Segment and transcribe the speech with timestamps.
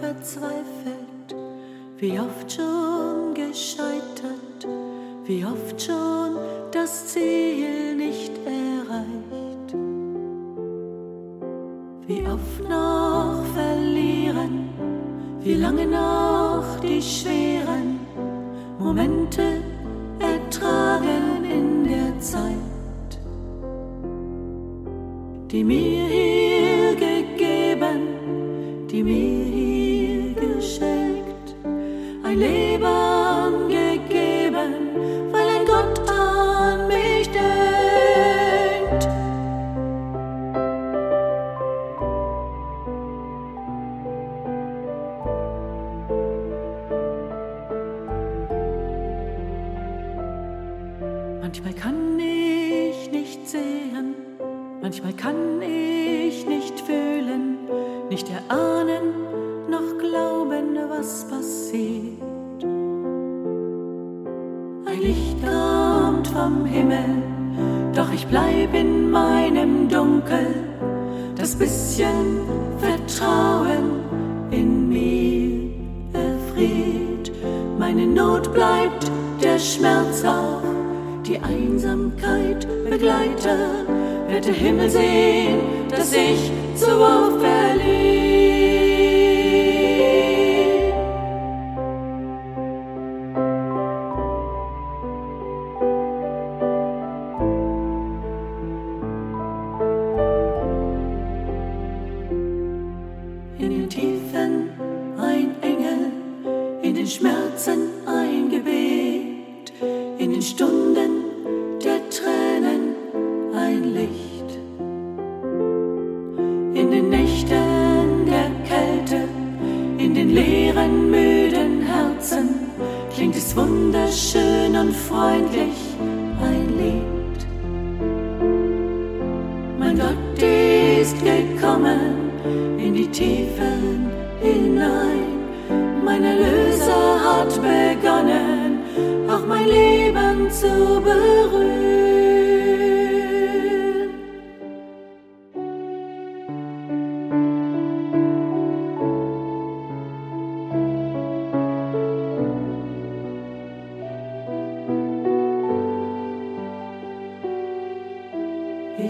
[0.00, 1.36] verzweifelt,
[1.98, 4.66] wie oft schon gescheitert,
[5.24, 6.36] wie oft schon
[6.72, 9.74] das Ziel nicht erreicht,
[12.08, 14.68] wie oft noch verlieren,
[15.40, 18.00] wie lange noch die schweren
[18.78, 19.62] Momente
[20.18, 23.20] ertragen in der Zeit,
[25.50, 26.49] die mir hier
[29.04, 31.54] mir hier geschenkt,
[32.22, 34.74] ein Leben gegeben,
[35.32, 39.08] weil ein Gott an mich denkt.
[51.40, 54.14] Manchmal kann ich nicht sehen,
[54.82, 57.59] manchmal kann ich nicht fühlen,
[58.10, 59.14] nicht erahnen,
[59.70, 62.64] noch glauben, was passiert.
[64.84, 67.22] Ein Licht kommt vom Himmel,
[67.94, 70.48] doch ich bleib in meinem Dunkel,
[71.36, 72.40] das bisschen
[72.80, 74.00] Vertrauen
[74.50, 75.70] in mir
[76.12, 77.30] erfriert.
[77.78, 79.08] Meine Not bleibt
[79.40, 80.62] der Schmerz auch
[81.24, 83.56] die Einsamkeit begleite,
[84.30, 85.58] wird der Himmel sehen,
[85.90, 88.10] dass ich zu oft verliere.
[103.58, 104.70] In den Tiefen
[105.18, 106.12] ein Engel,
[106.82, 109.72] in den Schmerzen ein Gebet,
[110.18, 111.09] in den Stunden
[124.80, 125.78] und freundlich
[126.40, 127.40] ein Lied.
[129.78, 132.30] Mein Gott ist gekommen
[132.78, 134.10] in die Tiefen
[134.40, 135.28] hinein.
[136.02, 138.80] Mein Erlöser hat begonnen,
[139.28, 141.99] auch mein Leben zu berühren.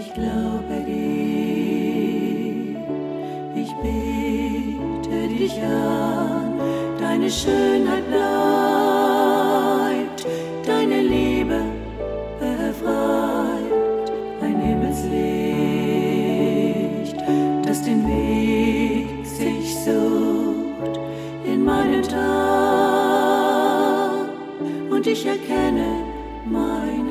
[0.03, 1.95] Ich glaube dir,
[3.55, 6.59] ich bete dich an,
[6.99, 9.45] deine Schönheit bleibt,
[10.65, 11.61] deine Liebe
[12.39, 15.11] befreit, ein Himmelslicht,
[17.63, 20.99] das den Weg sich sucht
[21.45, 22.21] in meinen Tag.
[24.89, 26.03] Und ich erkenne
[26.45, 27.10] meinen